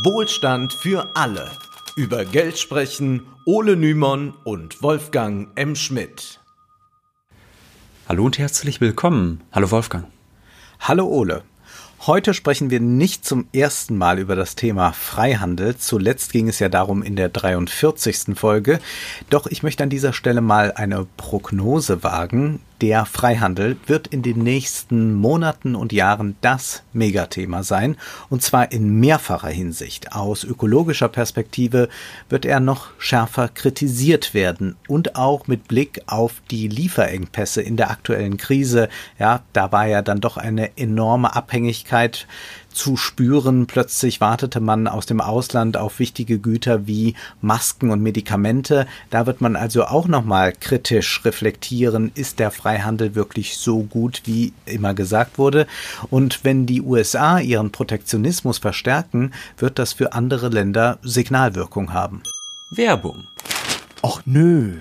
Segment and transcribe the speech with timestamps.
[0.00, 1.50] Wohlstand für alle.
[1.96, 5.76] Über Geld sprechen Ole Nymon und Wolfgang M.
[5.76, 6.40] Schmidt.
[8.08, 9.42] Hallo und herzlich willkommen.
[9.52, 10.06] Hallo Wolfgang.
[10.80, 11.42] Hallo Ole.
[12.06, 15.76] Heute sprechen wir nicht zum ersten Mal über das Thema Freihandel.
[15.76, 18.34] Zuletzt ging es ja darum in der 43.
[18.34, 18.80] Folge.
[19.28, 22.60] Doch ich möchte an dieser Stelle mal eine Prognose wagen.
[22.82, 27.96] Der Freihandel wird in den nächsten Monaten und Jahren das Megathema sein,
[28.28, 30.10] und zwar in mehrfacher Hinsicht.
[30.10, 31.88] Aus ökologischer Perspektive
[32.28, 37.88] wird er noch schärfer kritisiert werden und auch mit Blick auf die Lieferengpässe in der
[37.88, 38.88] aktuellen Krise.
[39.16, 42.26] Ja, da war ja dann doch eine enorme Abhängigkeit
[42.74, 43.66] zu spüren.
[43.66, 48.86] Plötzlich wartete man aus dem Ausland auf wichtige Güter wie Masken und Medikamente.
[49.10, 54.52] Da wird man also auch nochmal kritisch reflektieren, ist der Freihandel wirklich so gut, wie
[54.66, 55.66] immer gesagt wurde?
[56.10, 62.22] Und wenn die USA ihren Protektionismus verstärken, wird das für andere Länder Signalwirkung haben.
[62.70, 63.26] Werbung.
[64.02, 64.78] Och nö.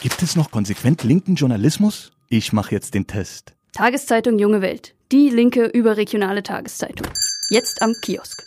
[0.00, 2.12] Gibt es noch konsequent linken Journalismus?
[2.28, 3.54] Ich mache jetzt den Test.
[3.74, 7.08] Tageszeitung Junge Welt die linke überregionale Tageszeitung.
[7.50, 8.44] Jetzt am Kiosk.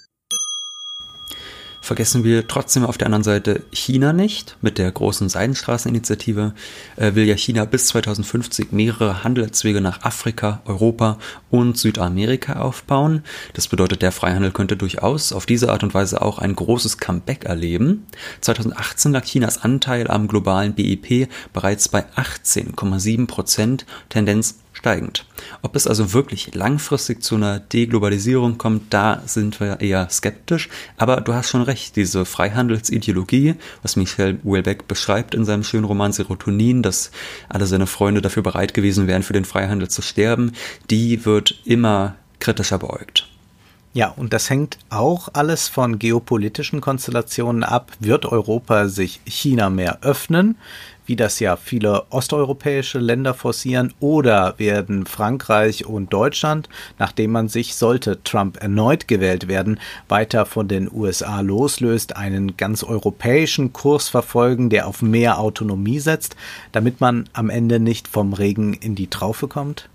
[1.81, 4.57] Vergessen wir trotzdem auf der anderen Seite China nicht.
[4.61, 6.53] Mit der großen Seidenstraßeninitiative
[6.95, 11.17] äh, will ja China bis 2050 mehrere Handelswege nach Afrika, Europa
[11.49, 13.23] und Südamerika aufbauen.
[13.53, 17.45] Das bedeutet, der Freihandel könnte durchaus auf diese Art und Weise auch ein großes Comeback
[17.45, 18.05] erleben.
[18.41, 25.25] 2018 lag Chinas Anteil am globalen BIP bereits bei 18,7 Prozent, Tendenz steigend.
[25.63, 30.69] Ob es also wirklich langfristig zu einer Deglobalisierung kommt, da sind wir eher skeptisch.
[30.97, 36.13] Aber du hast schon recht, diese Freihandelsideologie, was Michel Houellebecq beschreibt in seinem schönen Roman
[36.13, 37.11] Serotonin, dass
[37.49, 40.53] alle seine Freunde dafür bereit gewesen wären, für den Freihandel zu sterben,
[40.91, 43.27] die wird immer kritischer beäugt.
[43.93, 47.91] Ja, und das hängt auch alles von geopolitischen Konstellationen ab.
[47.99, 50.55] Wird Europa sich China mehr öffnen?
[51.07, 56.69] Wie das ja viele osteuropäische Länder forcieren, oder werden Frankreich und Deutschland,
[56.99, 62.83] nachdem man sich, sollte Trump erneut gewählt werden, weiter von den USA loslöst, einen ganz
[62.83, 66.35] europäischen Kurs verfolgen, der auf mehr Autonomie setzt,
[66.71, 69.89] damit man am Ende nicht vom Regen in die Traufe kommt?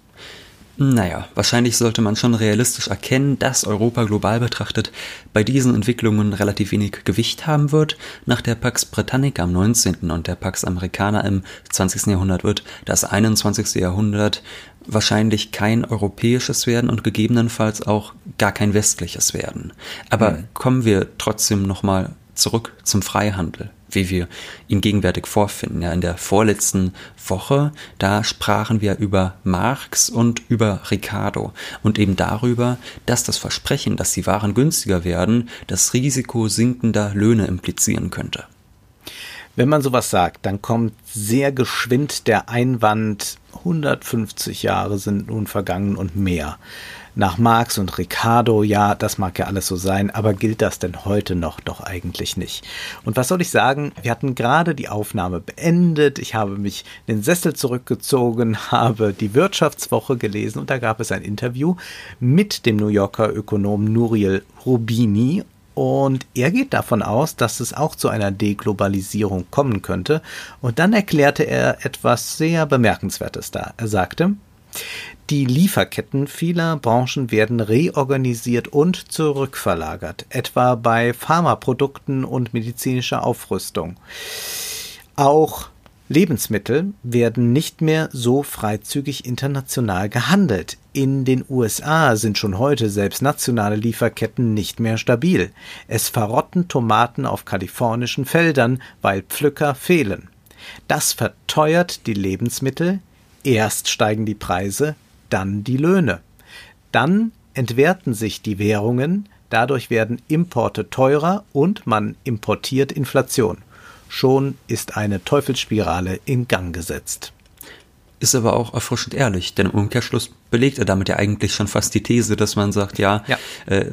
[0.79, 4.91] Naja, wahrscheinlich sollte man schon realistisch erkennen, dass Europa global betrachtet
[5.33, 7.99] bei diesen Entwicklungen relativ wenig Gewicht haben wird.
[8.25, 10.11] Nach der Pax Britannica am 19.
[10.11, 12.07] und der Pax Americana im 20.
[12.07, 13.75] Jahrhundert wird das 21.
[13.75, 14.43] Jahrhundert
[14.87, 19.73] wahrscheinlich kein europäisches werden und gegebenenfalls auch gar kein westliches werden.
[20.09, 20.45] Aber mhm.
[20.55, 24.29] kommen wir trotzdem nochmal zurück zum Freihandel wie wir
[24.69, 25.83] ihn gegenwärtig vorfinden.
[25.83, 26.93] Ja, in der vorletzten
[27.27, 33.97] Woche, da sprachen wir über Marx und über Ricardo und eben darüber, dass das Versprechen,
[33.97, 38.45] dass die Waren günstiger werden, das Risiko sinkender Löhne implizieren könnte.
[39.55, 45.97] Wenn man sowas sagt, dann kommt sehr geschwind der Einwand, 150 Jahre sind nun vergangen
[45.97, 46.59] und mehr
[47.15, 51.05] nach Marx und Ricardo, ja, das mag ja alles so sein, aber gilt das denn
[51.05, 51.61] heute noch?
[51.61, 52.65] Doch eigentlich nicht.
[53.05, 53.93] Und was soll ich sagen?
[54.01, 56.19] Wir hatten gerade die Aufnahme beendet.
[56.19, 61.13] Ich habe mich in den Sessel zurückgezogen, habe die Wirtschaftswoche gelesen und da gab es
[61.13, 61.77] ein Interview
[62.21, 67.95] mit dem New Yorker Ökonom Nuriel Rubini und er geht davon aus, dass es auch
[67.95, 70.21] zu einer Deglobalisierung kommen könnte.
[70.61, 73.73] Und dann erklärte er etwas sehr Bemerkenswertes da.
[73.79, 74.35] Er sagte,
[75.31, 83.97] die Lieferketten vieler Branchen werden reorganisiert und zurückverlagert, etwa bei Pharmaprodukten und medizinischer Aufrüstung.
[85.17, 85.69] Auch
[86.09, 90.77] Lebensmittel werden nicht mehr so freizügig international gehandelt.
[90.93, 95.53] In den USA sind schon heute selbst nationale Lieferketten nicht mehr stabil.
[95.89, 100.29] Es verrotten Tomaten auf kalifornischen Feldern, weil Pflücker fehlen.
[100.87, 103.01] Das verteuert die Lebensmittel,
[103.45, 104.95] Erst steigen die Preise,
[105.29, 106.21] dann die Löhne.
[106.93, 113.59] Dann entwerten sich die Währungen, dadurch werden Importe teurer und man importiert Inflation.
[114.09, 117.33] Schon ist eine Teufelsspirale in Gang gesetzt.
[118.21, 121.95] Ist aber auch erfrischend ehrlich, denn im Umkehrschluss belegt er damit ja eigentlich schon fast
[121.95, 123.39] die These, dass man sagt, ja, ja.
[123.67, 123.93] Äh,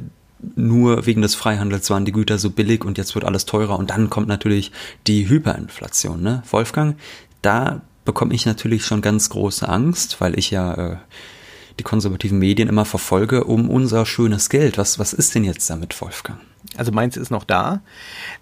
[0.56, 3.90] nur wegen des Freihandels waren die Güter so billig und jetzt wird alles teurer und
[3.90, 4.72] dann kommt natürlich
[5.08, 6.22] die Hyperinflation.
[6.22, 6.44] Ne?
[6.50, 6.98] Wolfgang,
[7.42, 10.98] da bekomme ich natürlich schon ganz große Angst, weil ich ja äh,
[11.80, 14.78] die konservativen Medien immer verfolge, um unser schönes Geld.
[14.78, 16.40] Was, was ist denn jetzt damit, Wolfgang?
[16.76, 17.82] Also meins ist noch da.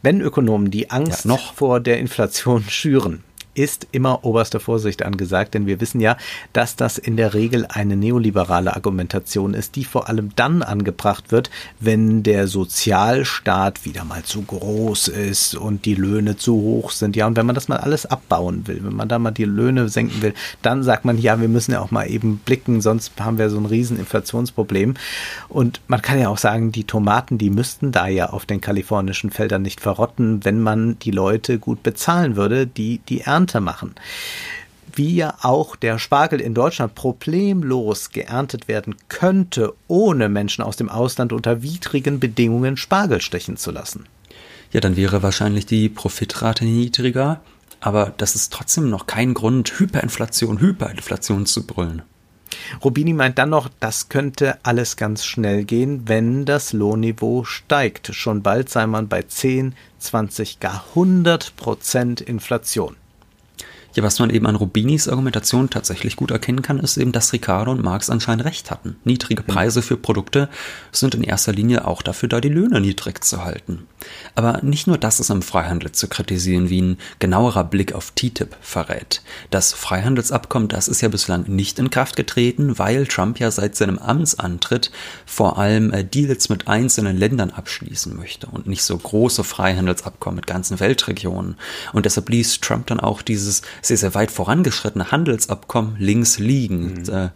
[0.01, 3.23] Wenn Ökonomen die Angst ja, noch vor der Inflation schüren,
[3.57, 6.17] ist immer oberste Vorsicht angesagt, denn wir wissen ja,
[6.53, 11.49] dass das in der Regel eine neoliberale Argumentation ist, die vor allem dann angebracht wird,
[11.79, 17.15] wenn der Sozialstaat wieder mal zu groß ist und die Löhne zu hoch sind.
[17.15, 19.89] Ja, und wenn man das mal alles abbauen will, wenn man da mal die Löhne
[19.89, 23.37] senken will, dann sagt man, ja, wir müssen ja auch mal eben blicken, sonst haben
[23.37, 24.93] wir so ein riesen Inflationsproblem.
[25.49, 29.31] Und man kann ja auch sagen, die Tomaten, die müssten da ja auf den kalifornischen
[29.31, 33.95] Feldern nicht verrotten, wenn man die Leute gut bezahlen würde, die die Ernte machen
[34.93, 40.89] wie ja auch der Spargel in Deutschland problemlos geerntet werden könnte, ohne Menschen aus dem
[40.89, 44.05] Ausland unter widrigen Bedingungen Spargel stechen zu lassen.
[44.71, 47.41] Ja, dann wäre wahrscheinlich die Profitrate niedriger,
[47.79, 52.01] aber das ist trotzdem noch kein Grund, Hyperinflation, Hyperinflation zu brüllen.
[52.83, 58.15] Rubini meint dann noch, das könnte alles ganz schnell gehen, wenn das Lohnniveau steigt.
[58.15, 62.95] Schon bald sei man bei 10, 20, gar 100 Prozent Inflation.
[63.95, 67.71] Ja, was man eben an Rubinis Argumentation tatsächlich gut erkennen kann, ist eben, dass Ricardo
[67.71, 68.97] und Marx anscheinend recht hatten.
[69.03, 69.43] Niedrige.
[69.43, 70.49] Preise für Produkte
[70.91, 73.87] sind in erster Linie auch dafür da, die Löhne niedrig zu halten.
[74.35, 78.55] Aber nicht nur das ist am Freihandel zu kritisieren, wie ein genauerer Blick auf TTIP
[78.61, 79.21] verrät.
[79.49, 83.97] Das Freihandelsabkommen, das ist ja bislang nicht in Kraft getreten, weil Trump ja seit seinem
[83.97, 84.91] Amtsantritt
[85.25, 90.47] vor allem äh, Deals mit einzelnen Ländern abschließen möchte und nicht so große Freihandelsabkommen mit
[90.47, 91.55] ganzen Weltregionen.
[91.93, 96.93] Und deshalb ließ Trump dann auch dieses sehr, sehr weit vorangeschrittene Handelsabkommen links liegen.
[96.93, 97.09] Mhm.
[97.09, 97.29] Äh,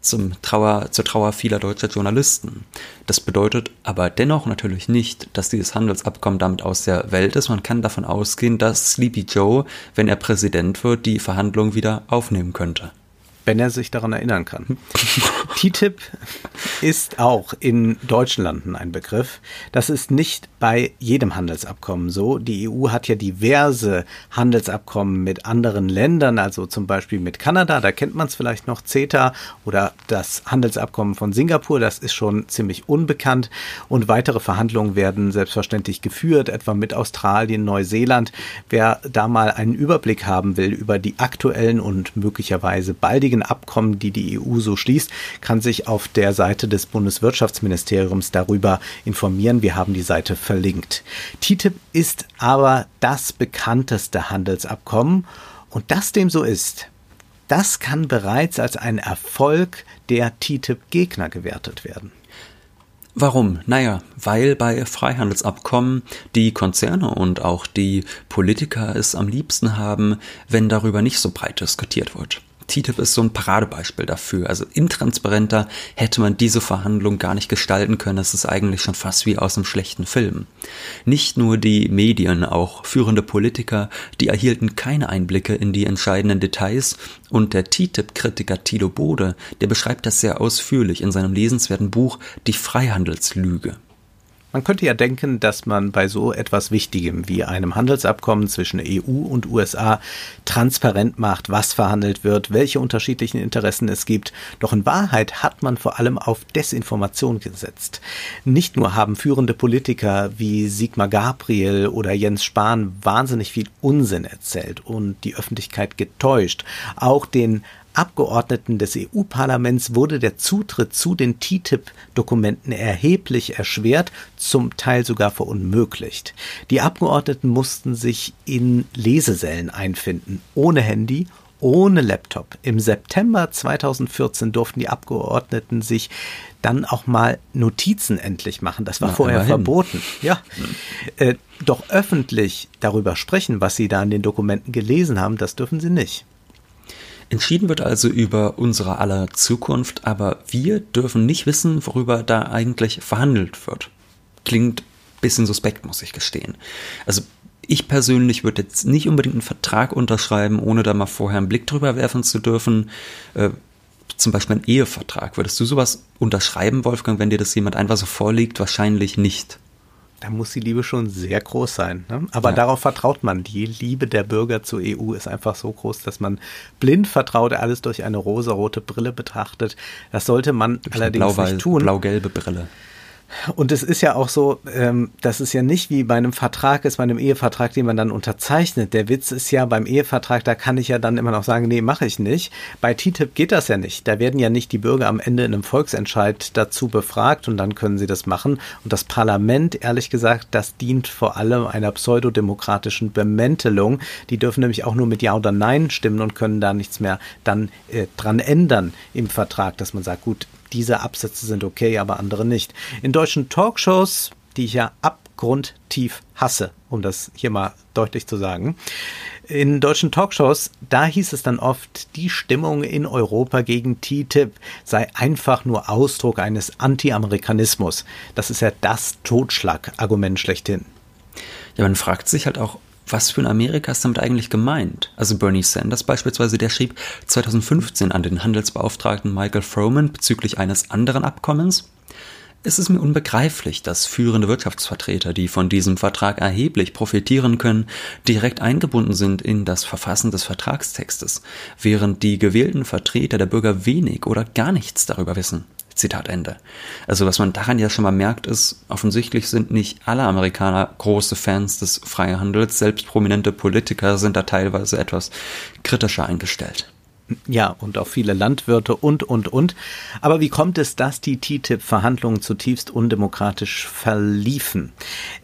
[0.00, 2.64] zum Trauer, zur Trauer vieler deutscher Journalisten.
[3.04, 7.50] Das bedeutet aber dennoch natürlich nicht, dass dieses Handelsabkommen damit aus der Welt ist.
[7.50, 12.54] Man kann davon ausgehen, dass Sleepy Joe, wenn er Präsident wird, die Verhandlungen wieder aufnehmen
[12.54, 12.92] könnte
[13.44, 14.78] wenn er sich daran erinnern kann.
[15.56, 16.00] TTIP
[16.80, 19.40] ist auch in deutschen Landen ein Begriff.
[19.72, 22.38] Das ist nicht bei jedem Handelsabkommen so.
[22.38, 27.92] Die EU hat ja diverse Handelsabkommen mit anderen Ländern, also zum Beispiel mit Kanada, da
[27.92, 29.32] kennt man es vielleicht noch, CETA
[29.64, 33.50] oder das Handelsabkommen von Singapur, das ist schon ziemlich unbekannt.
[33.88, 38.32] Und weitere Verhandlungen werden selbstverständlich geführt, etwa mit Australien, Neuseeland.
[38.68, 43.98] Wer da mal einen Überblick haben will über die aktuellen und möglicherweise baldigen den Abkommen,
[43.98, 45.10] die die EU so schließt,
[45.40, 49.62] kann sich auf der Seite des Bundeswirtschaftsministeriums darüber informieren.
[49.62, 51.02] Wir haben die Seite verlinkt.
[51.40, 55.26] TTIP ist aber das bekannteste Handelsabkommen
[55.70, 56.88] und dass dem so ist,
[57.48, 62.12] das kann bereits als ein Erfolg der TTIP-Gegner gewertet werden.
[63.14, 63.58] Warum?
[63.66, 66.02] Naja, weil bei Freihandelsabkommen
[66.34, 71.60] die Konzerne und auch die Politiker es am liebsten haben, wenn darüber nicht so breit
[71.60, 72.40] diskutiert wird.
[72.70, 74.48] TTIP ist so ein Paradebeispiel dafür.
[74.48, 78.18] Also intransparenter hätte man diese Verhandlung gar nicht gestalten können.
[78.18, 80.46] Es ist eigentlich schon fast wie aus einem schlechten Film.
[81.04, 83.90] Nicht nur die Medien, auch führende Politiker,
[84.20, 86.96] die erhielten keine Einblicke in die entscheidenden Details
[87.28, 92.52] und der TTIP-Kritiker Tilo Bode, der beschreibt das sehr ausführlich in seinem lesenswerten Buch Die
[92.52, 93.76] Freihandelslüge.
[94.52, 99.28] Man könnte ja denken, dass man bei so etwas Wichtigem wie einem Handelsabkommen zwischen EU
[99.28, 100.00] und USA
[100.44, 104.32] transparent macht, was verhandelt wird, welche unterschiedlichen Interessen es gibt.
[104.58, 108.00] Doch in Wahrheit hat man vor allem auf Desinformation gesetzt.
[108.44, 114.84] Nicht nur haben führende Politiker wie Sigmar Gabriel oder Jens Spahn wahnsinnig viel Unsinn erzählt
[114.84, 116.64] und die Öffentlichkeit getäuscht,
[116.96, 117.62] auch den
[118.00, 126.34] Abgeordneten des EU-Parlaments wurde der Zutritt zu den TTIP-Dokumenten erheblich erschwert, zum Teil sogar verunmöglicht.
[126.70, 131.26] Die Abgeordneten mussten sich in Lesesälen einfinden, ohne Handy,
[131.60, 132.56] ohne Laptop.
[132.62, 136.08] Im September 2014 durften die Abgeordneten sich
[136.62, 138.86] dann auch mal Notizen endlich machen.
[138.86, 139.50] Das war Na, vorher immerhin.
[139.50, 140.02] verboten.
[140.22, 140.40] Ja.
[141.16, 141.34] Äh,
[141.66, 145.90] doch öffentlich darüber sprechen, was sie da in den Dokumenten gelesen haben, das dürfen sie
[145.90, 146.24] nicht.
[147.30, 153.00] Entschieden wird also über unsere aller Zukunft, aber wir dürfen nicht wissen, worüber da eigentlich
[153.00, 153.88] verhandelt wird.
[154.44, 154.82] Klingt
[155.20, 156.56] bisschen suspekt, muss ich gestehen.
[157.06, 157.22] Also
[157.66, 161.66] ich persönlich würde jetzt nicht unbedingt einen Vertrag unterschreiben, ohne da mal vorher einen Blick
[161.66, 162.90] drüber werfen zu dürfen.
[163.34, 163.50] Äh,
[164.16, 165.36] zum Beispiel einen Ehevertrag.
[165.36, 168.58] Würdest du sowas unterschreiben, Wolfgang, wenn dir das jemand einfach so vorliegt?
[168.58, 169.58] Wahrscheinlich nicht
[170.20, 172.04] da muss die Liebe schon sehr groß sein.
[172.08, 172.26] Ne?
[172.32, 172.56] Aber ja.
[172.56, 173.42] darauf vertraut man.
[173.42, 176.38] Die Liebe der Bürger zur EU ist einfach so groß, dass man
[176.78, 179.76] blind vertraut, alles durch eine rosarote Brille betrachtet.
[180.12, 181.82] Das sollte man durch allerdings nicht tun.
[181.82, 182.68] Blau-gelbe Brille.
[183.56, 186.84] Und es ist ja auch so, ähm, dass es ja nicht wie bei einem Vertrag
[186.84, 188.92] ist, bei einem Ehevertrag, den man dann unterzeichnet.
[188.92, 191.80] Der Witz ist ja beim Ehevertrag, da kann ich ja dann immer noch sagen, nee,
[191.80, 192.52] mache ich nicht.
[192.80, 194.06] Bei TTIP geht das ja nicht.
[194.08, 197.74] Da werden ja nicht die Bürger am Ende in einem Volksentscheid dazu befragt und dann
[197.74, 198.60] können sie das machen.
[198.84, 204.00] Und das Parlament, ehrlich gesagt, das dient vor allem einer pseudodemokratischen Bemäntelung.
[204.30, 207.18] Die dürfen nämlich auch nur mit Ja oder Nein stimmen und können da nichts mehr
[207.44, 212.18] dann äh, dran ändern im Vertrag, dass man sagt, gut, diese Absätze sind okay, aber
[212.18, 212.74] andere nicht.
[213.02, 218.76] In deutschen Talkshows, die ich ja abgrundtief hasse, um das hier mal deutlich zu sagen,
[219.50, 224.52] in deutschen Talkshows, da hieß es dann oft, die Stimmung in Europa gegen TTIP
[224.84, 228.04] sei einfach nur Ausdruck eines Anti-Amerikanismus.
[228.36, 230.84] Das ist ja das Totschlagargument schlechthin.
[231.76, 232.78] Ja, man fragt sich halt auch,
[233.12, 235.12] was für ein Amerika ist damit eigentlich gemeint?
[235.16, 241.24] Also Bernie Sanders beispielsweise, der schrieb 2015 an den Handelsbeauftragten Michael Froman bezüglich eines anderen
[241.24, 241.90] Abkommens.
[242.62, 247.86] Es ist mir unbegreiflich, dass führende Wirtschaftsvertreter, die von diesem Vertrag erheblich profitieren können,
[248.28, 251.40] direkt eingebunden sind in das Verfassen des Vertragstextes,
[251.80, 255.64] während die gewählten Vertreter der Bürger wenig oder gar nichts darüber wissen.
[256.00, 256.56] Zitat Ende.
[257.06, 261.36] Also was man daran ja schon mal merkt, ist, offensichtlich sind nicht alle Amerikaner große
[261.36, 265.30] Fans des Freihandels, selbst prominente Politiker sind da teilweise etwas
[265.82, 266.90] kritischer eingestellt.
[267.46, 269.76] Ja, und auch viele Landwirte und, und, und.
[270.20, 274.92] Aber wie kommt es, dass die TTIP-Verhandlungen zutiefst undemokratisch verliefen?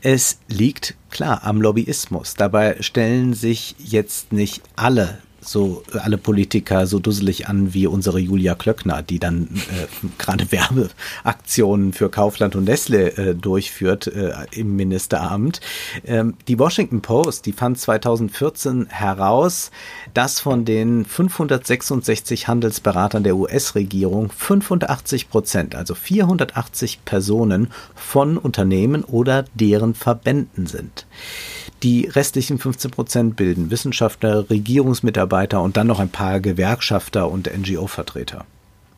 [0.01, 2.35] Es liegt klar am Lobbyismus.
[2.35, 8.55] Dabei stellen sich jetzt nicht alle so alle Politiker so dusselig an wie unsere Julia
[8.55, 15.61] Klöckner, die dann äh, gerade Werbeaktionen für Kaufland und Nestle äh, durchführt äh, im Ministeramt.
[16.05, 19.71] Ähm, die Washington Post, die fand 2014 heraus,
[20.15, 29.45] dass von den 566 Handelsberatern der US-Regierung 85 Prozent, also 480 Personen von Unternehmen oder
[29.55, 31.07] deren Verbänden sind.
[31.83, 38.45] Die restlichen 15 Prozent bilden Wissenschaftler, Regierungsmitarbeiter und dann noch ein paar Gewerkschafter und NGO-Vertreter.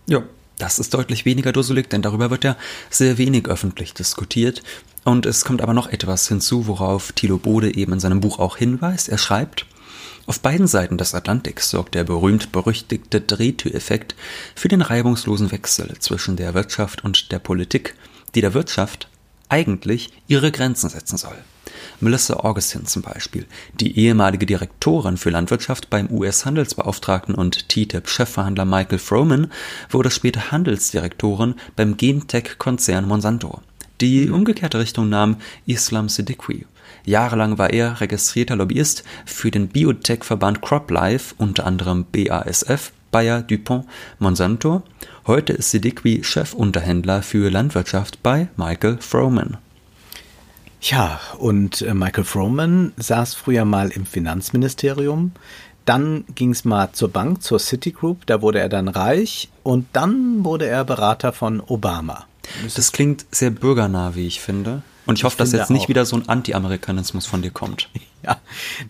[0.07, 0.23] Ja,
[0.59, 2.57] das ist deutlich weniger dusselig, denn darüber wird ja
[2.90, 4.62] sehr wenig öffentlich diskutiert.
[5.04, 8.57] Und es kommt aber noch etwas hinzu, worauf Thilo Bode eben in seinem Buch auch
[8.57, 9.09] hinweist.
[9.09, 9.66] Er schreibt,
[10.26, 14.14] auf beiden Seiten des Atlantiks sorgt der berühmt-berüchtigte Drehtüreffekt
[14.54, 17.95] für den reibungslosen Wechsel zwischen der Wirtschaft und der Politik,
[18.35, 19.09] die der Wirtschaft
[19.49, 21.38] eigentlich ihre Grenzen setzen soll.
[22.00, 23.47] Melissa Augustin zum Beispiel,
[23.80, 29.50] die ehemalige Direktorin für Landwirtschaft beim US-Handelsbeauftragten und TTIP-Chefverhandler Michael Froman,
[29.90, 33.61] wurde später Handelsdirektorin beim Gentech-Konzern Monsanto.
[34.00, 36.66] Die umgekehrte Richtung nahm Islam Siddiqui.
[37.04, 43.87] Jahrelang war er registrierter Lobbyist für den Biotech-Verband CropLife, unter anderem BASF, Bayer, DuPont,
[44.18, 44.82] Monsanto.
[45.26, 49.56] Heute ist Siddiqui Chefunterhändler für Landwirtschaft bei Michael Froman.
[50.80, 55.32] Ja, und äh, Michael Froman saß früher mal im Finanzministerium.
[55.85, 58.26] Dann ging es mal zur Bank, zur Citigroup.
[58.26, 59.49] Da wurde er dann reich.
[59.62, 62.26] Und dann wurde er Berater von Obama.
[62.75, 64.82] Das klingt sehr bürgernah, wie ich finde.
[65.06, 65.88] Und ich hoffe, dass jetzt nicht auch.
[65.88, 67.88] wieder so ein Anti-Amerikanismus von dir kommt.
[68.28, 68.40] Ja,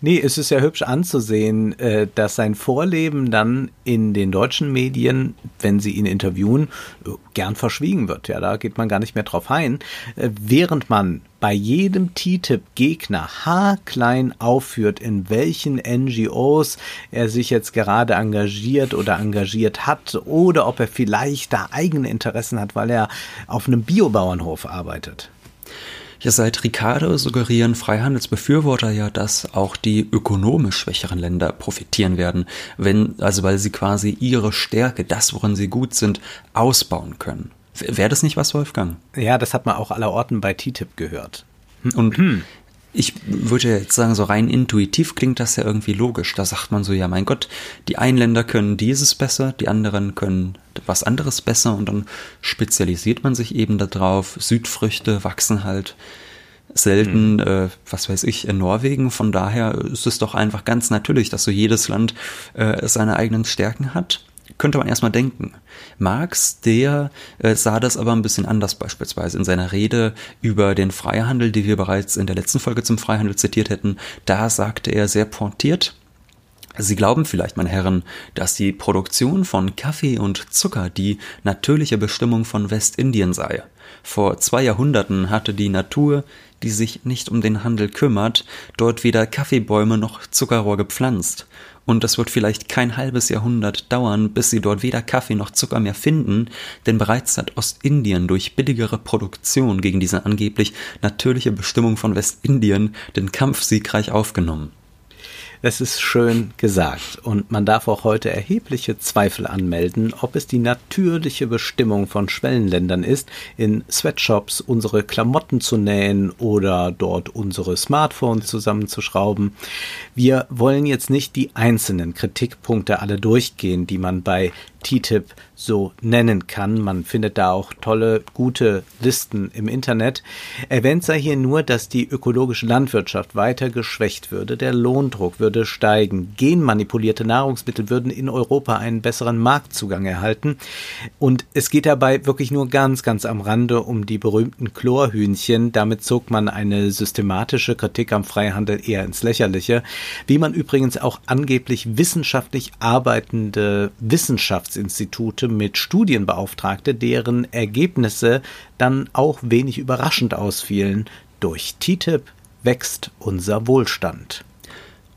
[0.01, 5.35] nee, es ist ja hübsch anzusehen, äh, dass sein Vorleben dann in den deutschen Medien,
[5.61, 6.67] wenn sie ihn interviewen,
[7.05, 8.27] äh, gern verschwiegen wird.
[8.27, 9.79] Ja, da geht man gar nicht mehr drauf ein.
[10.17, 16.77] Äh, während man bei jedem TTIP-Gegner haarklein aufführt, in welchen NGOs
[17.11, 22.59] er sich jetzt gerade engagiert oder engagiert hat oder ob er vielleicht da eigene Interessen
[22.59, 23.07] hat, weil er
[23.47, 25.29] auf einem Biobauernhof arbeitet.
[26.21, 32.45] Ja, seit Ricardo suggerieren Freihandelsbefürworter ja, dass auch die ökonomisch schwächeren Länder profitieren werden,
[32.77, 36.19] wenn, also weil sie quasi ihre Stärke, das, worin sie gut sind,
[36.53, 37.51] ausbauen können.
[37.75, 38.97] Wäre das nicht was, Wolfgang?
[39.15, 41.45] Ja, das hat man auch aller Orten bei TTIP gehört.
[41.95, 42.43] Und hm
[42.91, 46.33] ich würde jetzt sagen, so rein intuitiv klingt das ja irgendwie logisch.
[46.33, 47.47] Da sagt man so, ja, mein Gott,
[47.87, 52.05] die einen Länder können dieses besser, die anderen können was anderes besser und dann
[52.41, 54.37] spezialisiert man sich eben darauf.
[54.39, 55.95] Südfrüchte wachsen halt
[56.73, 57.39] selten, mhm.
[57.39, 59.11] äh, was weiß ich, in Norwegen.
[59.11, 62.15] Von daher ist es doch einfach ganz natürlich, dass so jedes Land
[62.53, 64.23] äh, seine eigenen Stärken hat
[64.57, 65.53] könnte man erstmal denken.
[65.97, 70.91] Marx, der äh, sah das aber ein bisschen anders beispielsweise in seiner Rede über den
[70.91, 73.97] Freihandel, die wir bereits in der letzten Folge zum Freihandel zitiert hätten.
[74.25, 75.95] Da sagte er sehr pointiert,
[76.77, 78.03] Sie glauben vielleicht, meine Herren,
[78.35, 83.63] dass die Produktion von Kaffee und Zucker die natürliche Bestimmung von Westindien sei.
[84.01, 86.23] Vor zwei Jahrhunderten hatte die Natur,
[86.63, 88.45] die sich nicht um den Handel kümmert,
[88.77, 91.47] dort weder Kaffeebäume noch Zuckerrohr gepflanzt
[91.89, 95.79] Und es wird vielleicht kein halbes Jahrhundert dauern, bis sie dort weder Kaffee noch Zucker
[95.79, 96.51] mehr finden,
[96.85, 103.31] denn bereits hat Ostindien durch billigere Produktion gegen diese angeblich natürliche Bestimmung von Westindien den
[103.31, 104.71] Kampf siegreich aufgenommen.
[105.61, 110.57] Es ist schön gesagt und man darf auch heute erhebliche Zweifel anmelden, ob es die
[110.57, 118.47] natürliche Bestimmung von Schwellenländern ist, in Sweatshops unsere Klamotten zu nähen oder dort unsere Smartphones
[118.47, 119.53] zusammenzuschrauben.
[120.15, 126.47] Wir wollen jetzt nicht die einzelnen Kritikpunkte alle durchgehen, die man bei TTIP so nennen
[126.47, 126.79] kann.
[126.79, 130.23] Man findet da auch tolle, gute Listen im Internet.
[130.69, 136.33] Erwähnt sei hier nur, dass die ökologische Landwirtschaft weiter geschwächt würde, der Lohndruck würde steigen,
[136.37, 140.57] genmanipulierte Nahrungsmittel würden in Europa einen besseren Marktzugang erhalten
[141.19, 145.71] und es geht dabei wirklich nur ganz, ganz am Rande um die berühmten Chlorhühnchen.
[145.71, 149.83] Damit zog man eine systematische Kritik am Freihandel eher ins Lächerliche,
[150.27, 153.91] wie man übrigens auch angeblich wissenschaftlich arbeitende
[154.69, 158.41] Wissenschaftsinstitute mit Studien beauftragte, deren Ergebnisse
[158.77, 161.05] dann auch wenig überraschend ausfielen.
[161.39, 162.23] Durch TTIP
[162.63, 164.43] wächst unser Wohlstand.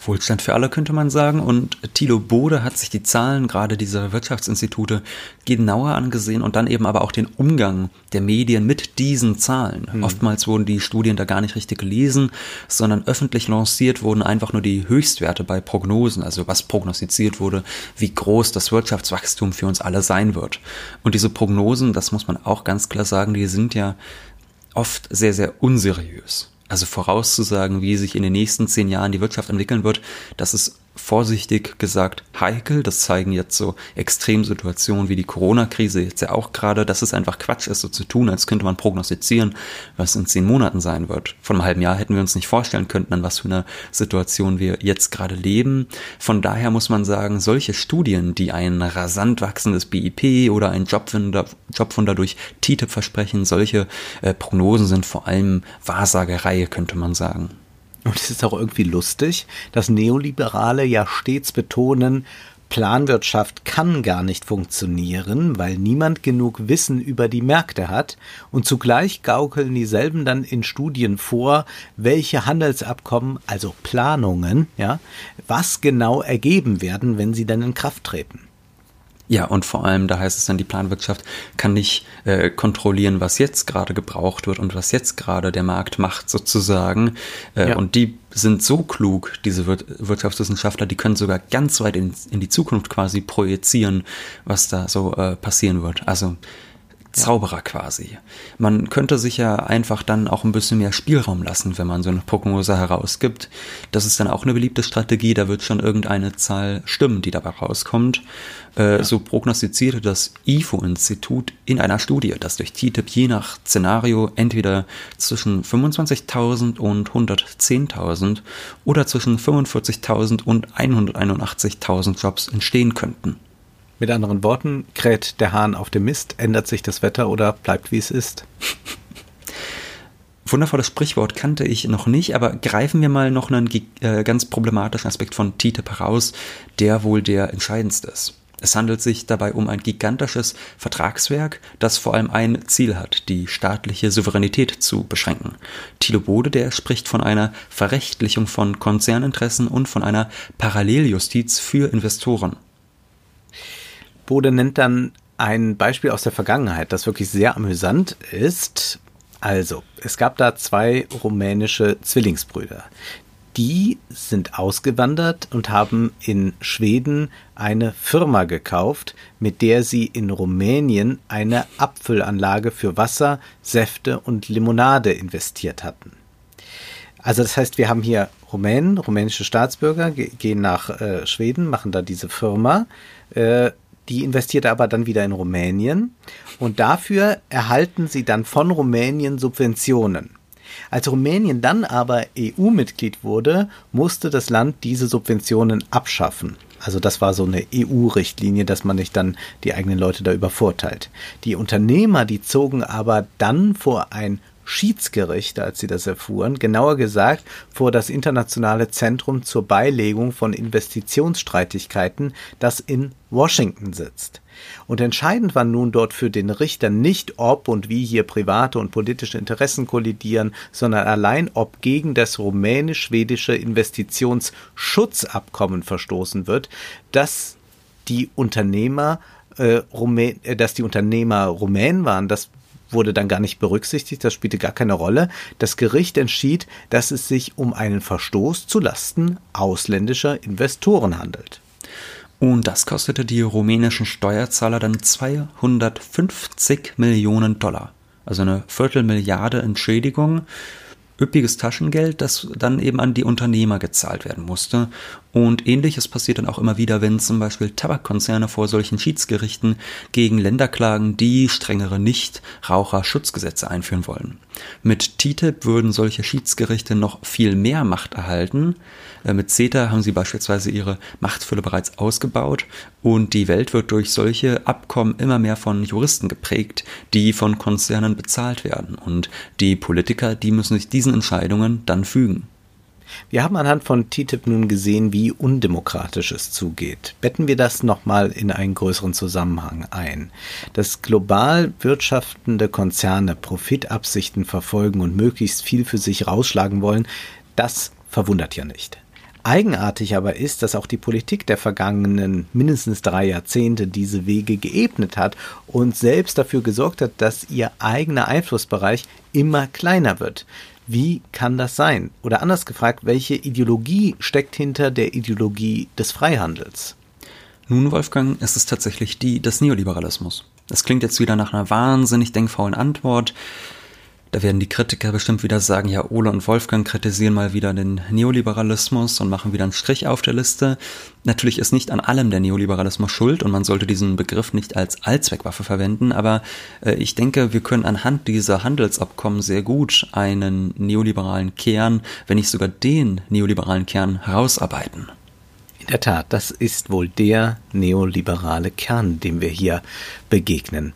[0.06, 1.40] Wohlstand für alle könnte man sagen.
[1.40, 5.02] Und Thilo Bode hat sich die Zahlen gerade dieser Wirtschaftsinstitute
[5.44, 9.86] genauer angesehen und dann eben aber auch den Umgang der Medien mit diesen Zahlen.
[9.92, 10.04] Mhm.
[10.04, 12.30] Oftmals wurden die Studien da gar nicht richtig gelesen,
[12.68, 17.64] sondern öffentlich lanciert wurden einfach nur die Höchstwerte bei Prognosen, also was prognostiziert wurde,
[17.96, 20.60] wie groß das Wirtschaftswachstum für uns alle sein wird.
[21.02, 23.96] Und diese Prognosen, das muss man auch ganz klar sagen, die sind ja
[24.74, 26.51] oft sehr, sehr unseriös.
[26.72, 30.00] Also vorauszusagen, wie sich in den nächsten zehn Jahren die Wirtschaft entwickeln wird,
[30.38, 32.82] das ist vorsichtig gesagt heikel.
[32.82, 37.38] Das zeigen jetzt so Extremsituationen wie die Corona-Krise jetzt ja auch gerade, dass es einfach
[37.38, 39.54] Quatsch ist, so zu tun, als könnte man prognostizieren,
[39.96, 41.34] was in zehn Monaten sein wird.
[41.40, 44.58] Von einem halben Jahr hätten wir uns nicht vorstellen können, an was für einer Situation
[44.58, 45.86] wir jetzt gerade leben.
[46.18, 51.46] Von daher muss man sagen, solche Studien, die ein rasant wachsendes BIP oder ein Jobwunder,
[51.72, 53.86] Jobwunder durch TTIP versprechen, solche
[54.20, 57.50] äh, Prognosen sind vor allem Wahrsagerei, könnte man sagen.
[58.04, 62.26] Und es ist auch irgendwie lustig, dass Neoliberale ja stets betonen,
[62.72, 68.16] Planwirtschaft kann gar nicht funktionieren, weil niemand genug Wissen über die Märkte hat,
[68.50, 71.66] und zugleich gaukeln dieselben dann in Studien vor,
[71.98, 75.00] welche Handelsabkommen, also Planungen, ja,
[75.46, 78.40] was genau ergeben werden, wenn sie dann in Kraft treten.
[79.28, 81.24] Ja, und vor allem, da heißt es dann, die Planwirtschaft
[81.56, 85.98] kann nicht äh, kontrollieren, was jetzt gerade gebraucht wird und was jetzt gerade der Markt
[85.98, 87.14] macht, sozusagen.
[87.54, 87.76] Äh, ja.
[87.76, 92.40] Und die sind so klug, diese Wir Wirtschaftswissenschaftler, die können sogar ganz weit in, in,
[92.40, 94.04] die Zukunft quasi projizieren,
[94.44, 96.06] was da so äh, passieren wird.
[96.08, 96.36] Also
[97.12, 98.18] Zauberer quasi.
[98.58, 102.10] Man könnte sich ja einfach dann auch ein bisschen mehr Spielraum lassen, wenn man so
[102.10, 103.50] eine Prognose herausgibt.
[103.90, 107.50] Das ist dann auch eine beliebte Strategie, da wird schon irgendeine Zahl stimmen, die dabei
[107.50, 108.22] rauskommt.
[108.76, 109.04] Äh, ja.
[109.04, 114.86] So prognostizierte das IFO-Institut in einer Studie, dass durch TTIP je nach Szenario entweder
[115.18, 118.38] zwischen 25.000 und 110.000
[118.84, 123.36] oder zwischen 45.000 und 181.000 Jobs entstehen könnten.
[124.02, 127.92] Mit anderen Worten, kräht der Hahn auf dem Mist, ändert sich das Wetter oder bleibt
[127.92, 128.44] wie es ist?
[130.44, 135.06] Wundervolles Sprichwort kannte ich noch nicht, aber greifen wir mal noch einen äh, ganz problematischen
[135.06, 136.32] Aspekt von TTIP heraus,
[136.80, 138.34] der wohl der entscheidendste ist.
[138.60, 143.46] Es handelt sich dabei um ein gigantisches Vertragswerk, das vor allem ein Ziel hat, die
[143.46, 145.54] staatliche Souveränität zu beschränken.
[146.00, 152.56] Thilo Bode, der spricht von einer Verrechtlichung von Konzerninteressen und von einer Paralleljustiz für Investoren.
[154.32, 158.98] Bode nennt dann ein Beispiel aus der Vergangenheit, das wirklich sehr amüsant ist.
[159.42, 162.82] Also, es gab da zwei rumänische Zwillingsbrüder.
[163.58, 171.18] Die sind ausgewandert und haben in Schweden eine Firma gekauft, mit der sie in Rumänien
[171.28, 176.12] eine Abfüllanlage für Wasser, Säfte und Limonade investiert hatten.
[177.18, 182.00] Also das heißt, wir haben hier Rumänen, rumänische Staatsbürger, gehen nach äh, Schweden, machen da
[182.00, 182.86] diese Firma,
[183.34, 183.72] äh,
[184.08, 186.14] die investierte aber dann wieder in Rumänien
[186.58, 190.30] und dafür erhalten sie dann von Rumänien Subventionen.
[190.90, 196.56] Als Rumänien dann aber EU-Mitglied wurde, musste das Land diese Subventionen abschaffen.
[196.80, 201.10] Also das war so eine EU-Richtlinie, dass man nicht dann die eigenen Leute da übervorteilt.
[201.44, 204.40] Die Unternehmer, die zogen aber dann vor ein
[204.72, 212.32] Schiedsgericht, als sie das erfuhren, genauer gesagt vor das Internationale Zentrum zur Beilegung von Investitionsstreitigkeiten,
[212.58, 214.40] das in Washington sitzt.
[214.86, 218.92] Und entscheidend war nun dort für den Richter nicht, ob und wie hier private und
[218.92, 226.70] politische Interessen kollidieren, sondern allein, ob gegen das rumänisch-schwedische Investitionsschutzabkommen verstoßen wird,
[227.12, 227.58] dass
[228.08, 229.20] die Unternehmer
[229.58, 232.48] äh, Rumä äh, dass die Unternehmer Rumänen waren, das
[232.92, 235.28] wurde dann gar nicht berücksichtigt, das spielte gar keine Rolle.
[235.58, 241.60] Das Gericht entschied, dass es sich um einen Verstoß zu Lasten ausländischer Investoren handelt.
[242.38, 247.92] Und das kostete die rumänischen Steuerzahler dann 250 Millionen Dollar.
[248.24, 250.42] Also eine Viertelmilliarde Entschädigung
[251.20, 254.88] üppiges Taschengeld, das dann eben an die Unternehmer gezahlt werden musste.
[255.32, 259.76] Und ähnliches passiert dann auch immer wieder, wenn zum Beispiel Tabakkonzerne vor solchen Schiedsgerichten
[260.12, 264.38] gegen Länder klagen, die strengere Nichtraucherschutzgesetze einführen wollen.
[264.82, 268.76] Mit TTIP würden solche Schiedsgerichte noch viel mehr Macht erhalten.
[269.24, 272.66] Äh, mit CETA haben sie beispielsweise ihre Machtfülle bereits ausgebaut
[273.02, 278.16] und die Welt wird durch solche Abkommen immer mehr von Juristen geprägt, die von Konzernen
[278.16, 278.96] bezahlt werden.
[278.96, 282.48] Und die Politiker, die müssen sich diesen Entscheidungen dann fügen.
[283.30, 287.14] Wir haben anhand von TTIP nun gesehen, wie undemokratisch es zugeht.
[287.20, 290.30] Betten wir das nochmal in einen größeren Zusammenhang ein.
[290.72, 297.06] Dass global wirtschaftende Konzerne Profitabsichten verfolgen und möglichst viel für sich rausschlagen wollen,
[297.56, 298.98] das verwundert ja nicht.
[299.44, 305.16] Eigenartig aber ist, dass auch die Politik der vergangenen mindestens drei Jahrzehnte diese Wege geebnet
[305.16, 310.46] hat und selbst dafür gesorgt hat, dass ihr eigener Einflussbereich immer kleiner wird.
[310.86, 312.10] Wie kann das sein?
[312.22, 316.96] Oder anders gefragt, welche Ideologie steckt hinter der Ideologie des Freihandels?
[317.68, 320.44] Nun, Wolfgang, ist es tatsächlich die des Neoliberalismus.
[320.66, 323.34] Das klingt jetzt wieder nach einer wahnsinnig denkfaulen Antwort.
[324.32, 328.00] Da werden die Kritiker bestimmt wieder sagen, ja, Ole und Wolfgang kritisieren mal wieder den
[328.10, 330.78] Neoliberalismus und machen wieder einen Strich auf der Liste.
[331.24, 335.02] Natürlich ist nicht an allem der Neoliberalismus schuld und man sollte diesen Begriff nicht als
[335.02, 336.42] Allzweckwaffe verwenden, aber
[336.80, 342.48] äh, ich denke, wir können anhand dieser Handelsabkommen sehr gut einen neoliberalen Kern, wenn nicht
[342.48, 345.10] sogar den neoliberalen Kern herausarbeiten.
[345.78, 349.82] In der Tat, das ist wohl der neoliberale Kern, dem wir hier
[350.30, 350.94] begegnen.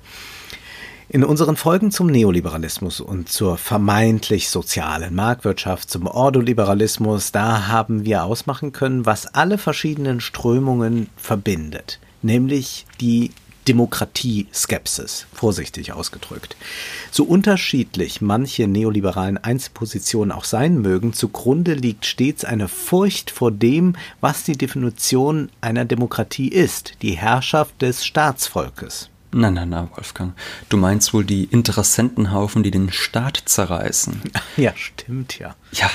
[1.08, 8.24] In unseren Folgen zum Neoliberalismus und zur vermeintlich sozialen Marktwirtschaft, zum Ordoliberalismus, da haben wir
[8.24, 13.30] ausmachen können, was alle verschiedenen Strömungen verbindet, nämlich die
[13.68, 16.56] Demokratie-Skepsis, vorsichtig ausgedrückt.
[17.12, 23.94] So unterschiedlich manche neoliberalen Einzelpositionen auch sein mögen, zugrunde liegt stets eine Furcht vor dem,
[24.20, 29.08] was die Definition einer Demokratie ist, die Herrschaft des Staatsvolkes.
[29.38, 30.32] Na, na, na, Wolfgang.
[30.70, 34.22] Du meinst wohl die Interessentenhaufen, die den Staat zerreißen.
[34.56, 35.54] Ja, stimmt, ja.
[35.72, 35.90] Ja.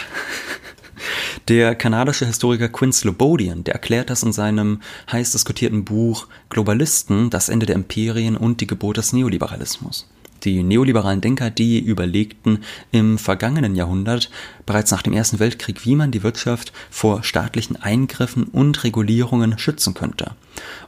[1.47, 7.49] Der kanadische Historiker Quinn Slobodian, der erklärt das in seinem heiß diskutierten Buch Globalisten, das
[7.49, 10.07] Ende der Imperien und die Geburt des Neoliberalismus.
[10.43, 14.31] Die neoliberalen Denker, die überlegten im vergangenen Jahrhundert,
[14.65, 19.93] bereits nach dem Ersten Weltkrieg, wie man die Wirtschaft vor staatlichen Eingriffen und Regulierungen schützen
[19.93, 20.31] könnte.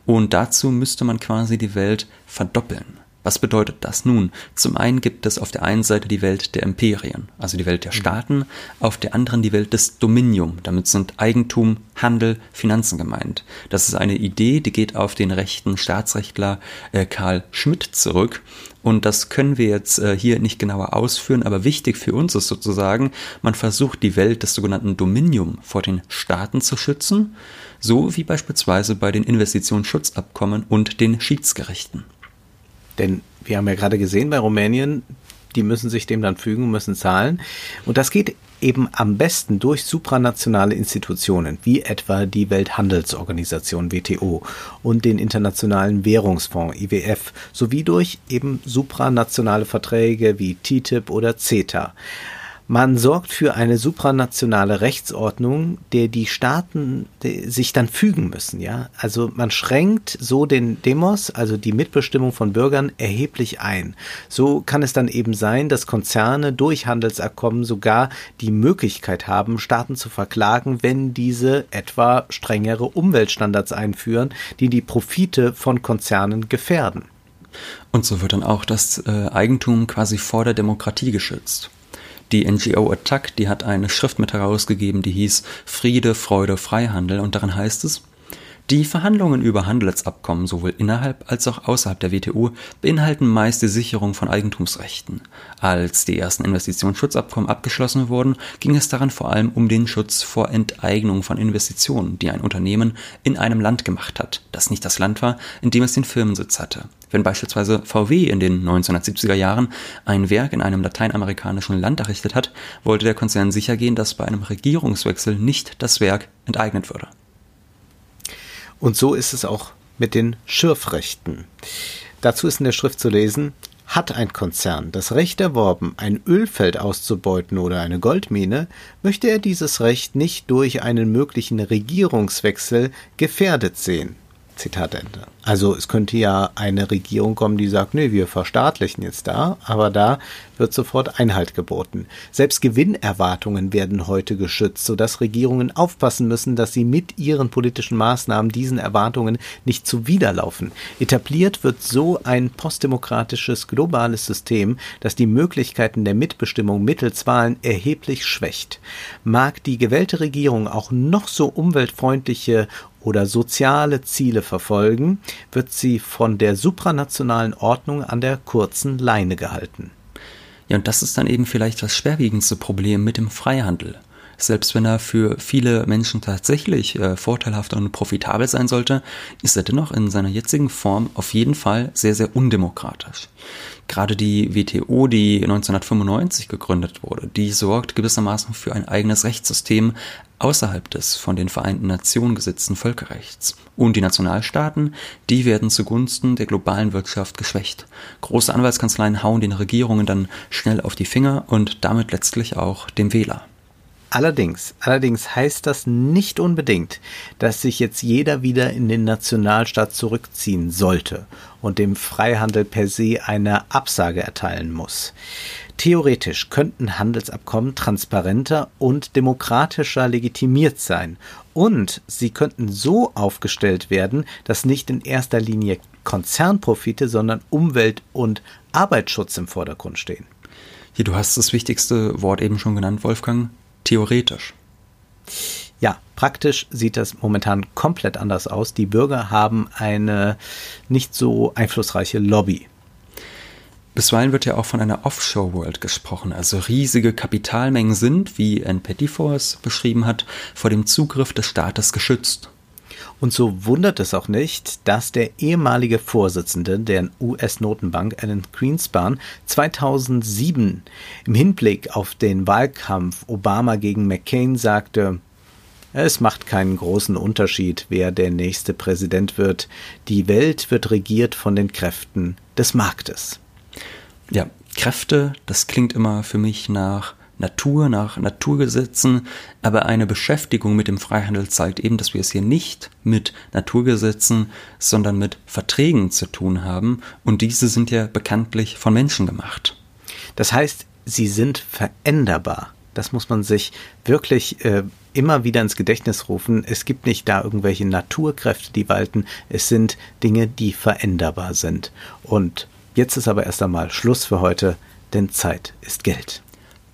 [0.05, 3.02] Und dazu müsste man quasi die Welt verdoppeln.
[3.23, 4.31] Was bedeutet das nun?
[4.53, 7.85] Zum einen gibt es auf der einen Seite die Welt der Imperien, also die Welt
[7.85, 8.45] der Staaten,
[8.81, 10.57] auf der anderen die Welt des Dominium.
[10.63, 13.45] Damit sind Eigentum, Handel, Finanzen gemeint.
[13.69, 16.59] Das ist eine Idee, die geht auf den rechten Staatsrechtler
[16.91, 18.41] äh, Karl Schmidt zurück.
[18.81, 22.49] Und das können wir jetzt äh, hier nicht genauer ausführen, aber wichtig für uns ist
[22.49, 27.35] sozusagen, man versucht die Welt des sogenannten Dominium vor den Staaten zu schützen,
[27.79, 32.03] so wie beispielsweise bei den Investitionsschutzabkommen und den Schiedsgerichten.
[32.97, 35.03] Denn wir haben ja gerade gesehen bei Rumänien,
[35.55, 37.41] die müssen sich dem dann fügen, müssen zahlen.
[37.85, 44.41] Und das geht eben am besten durch supranationale Institutionen, wie etwa die Welthandelsorganisation WTO
[44.81, 51.93] und den Internationalen Währungsfonds IWF, sowie durch eben supranationale Verträge wie TTIP oder CETA.
[52.67, 58.89] Man sorgt für eine supranationale Rechtsordnung, der die Staaten sich dann fügen müssen, ja.
[58.97, 63.95] Also man schränkt so den Demos, also die Mitbestimmung von Bürgern, erheblich ein.
[64.29, 69.97] So kann es dann eben sein, dass Konzerne durch Handelsabkommen sogar die Möglichkeit haben, Staaten
[69.97, 77.05] zu verklagen, wenn diese etwa strengere Umweltstandards einführen, die die Profite von Konzernen gefährden.
[77.91, 81.69] Und so wird dann auch das äh, Eigentum quasi vor der Demokratie geschützt.
[82.33, 87.19] Die NGO Attack, die hat eine Schrift mit herausgegeben, die hieß Friede, Freude, Freihandel.
[87.19, 88.01] Und darin heißt es,
[88.69, 94.13] Die Verhandlungen über Handelsabkommen sowohl innerhalb als auch außerhalb der WTO beinhalten meist die Sicherung
[94.13, 95.19] von Eigentumsrechten.
[95.59, 100.49] Als die ersten Investitionsschutzabkommen abgeschlossen wurden, ging es daran vor allem um den Schutz vor
[100.49, 105.21] Enteignung von Investitionen, die ein Unternehmen in einem Land gemacht hat, das nicht das Land
[105.21, 106.85] war, in dem es den Firmensitz hatte.
[107.11, 109.73] Wenn beispielsweise VW in den 1970er Jahren
[110.05, 112.53] ein Werk in einem lateinamerikanischen Land errichtet hat,
[112.85, 117.09] wollte der Konzern sichergehen, dass bei einem Regierungswechsel nicht das Werk enteignet würde.
[118.83, 121.45] Und so ist es auch mit den Schürfrechten.
[122.19, 123.53] Dazu ist in der Schrift zu lesen,
[123.87, 128.67] hat ein Konzern das Recht erworben, ein Ölfeld auszubeuten oder eine Goldmine,
[129.01, 134.17] möchte er dieses Recht nicht durch einen möglichen Regierungswechsel gefährdet sehen.
[134.55, 135.27] Zitat Ende.
[135.43, 139.89] Also es könnte ja eine Regierung kommen, die sagt, nee, wir verstaatlichen jetzt da, aber
[139.89, 140.19] da
[140.57, 142.05] wird sofort Einhalt geboten.
[142.31, 148.51] Selbst Gewinnerwartungen werden heute geschützt, sodass Regierungen aufpassen müssen, dass sie mit ihren politischen Maßnahmen
[148.51, 150.71] diesen Erwartungen nicht zuwiderlaufen.
[150.99, 158.25] Etabliert wird so ein postdemokratisches globales System, das die Möglichkeiten der Mitbestimmung mittels Wahlen erheblich
[158.25, 158.79] schwächt.
[159.25, 162.67] Mag die gewählte Regierung auch noch so umweltfreundliche
[163.03, 165.19] oder soziale Ziele verfolgen,
[165.51, 169.91] wird sie von der supranationalen Ordnung an der kurzen Leine gehalten.
[170.67, 173.99] Ja, und das ist dann eben vielleicht das schwerwiegendste Problem mit dem Freihandel.
[174.43, 179.01] Selbst wenn er für viele Menschen tatsächlich äh, vorteilhaft und profitabel sein sollte,
[179.41, 183.29] ist er dennoch in seiner jetzigen Form auf jeden Fall sehr, sehr undemokratisch.
[183.87, 189.93] Gerade die WTO, die 1995 gegründet wurde, die sorgt gewissermaßen für ein eigenes Rechtssystem
[190.39, 193.55] außerhalb des von den Vereinten Nationen gesetzten Völkerrechts.
[193.77, 194.93] Und die Nationalstaaten,
[195.29, 197.85] die werden zugunsten der globalen Wirtschaft geschwächt.
[198.19, 203.13] Große Anwaltskanzleien hauen den Regierungen dann schnell auf die Finger und damit letztlich auch dem
[203.13, 203.45] Wähler.
[204.15, 207.01] Allerdings, allerdings heißt das nicht unbedingt,
[207.39, 211.25] dass sich jetzt jeder wieder in den Nationalstaat zurückziehen sollte
[211.63, 215.15] und dem Freihandel per se eine Absage erteilen muss.
[215.77, 221.17] Theoretisch könnten Handelsabkommen transparenter und demokratischer legitimiert sein
[221.55, 228.43] und sie könnten so aufgestellt werden, dass nicht in erster Linie Konzernprofite, sondern Umwelt- und
[228.73, 230.27] Arbeitsschutz im Vordergrund stehen.
[230.93, 233.49] Hier, du hast das wichtigste Wort eben schon genannt, Wolfgang,
[233.83, 234.53] theoretisch.
[235.79, 238.73] Ja, praktisch sieht das momentan komplett anders aus.
[238.73, 240.37] Die Bürger haben eine
[240.87, 242.67] nicht so einflussreiche Lobby.
[243.95, 249.37] Bisweilen wird ja auch von einer Offshore-World gesprochen, also riesige Kapitalmengen sind, wie Ann Pettifor
[249.61, 252.49] beschrieben hat, vor dem Zugriff des Staates geschützt.
[253.23, 260.83] Und so wundert es auch nicht, dass der ehemalige Vorsitzende der US-Notenbank, Alan Greenspan, 2007
[261.25, 265.21] im Hinblick auf den Wahlkampf Obama gegen McCain sagte,
[265.93, 269.69] es macht keinen großen Unterschied, wer der nächste Präsident wird.
[270.09, 273.39] Die Welt wird regiert von den Kräften des Marktes.
[274.31, 279.27] Ja, Kräfte, das klingt immer für mich nach Natur, nach Naturgesetzen,
[279.61, 284.51] aber eine Beschäftigung mit dem Freihandel zeigt eben, dass wir es hier nicht mit Naturgesetzen,
[284.79, 289.75] sondern mit Verträgen zu tun haben und diese sind ja bekanntlich von Menschen gemacht.
[290.35, 292.73] Das heißt, sie sind veränderbar.
[292.93, 293.71] Das muss man sich
[294.05, 296.63] wirklich äh, immer wieder ins Gedächtnis rufen.
[296.63, 299.25] Es gibt nicht da irgendwelche Naturkräfte, die walten.
[299.49, 301.91] Es sind Dinge, die veränderbar sind.
[302.23, 304.75] Und jetzt ist aber erst einmal Schluss für heute,
[305.13, 306.43] denn Zeit ist Geld.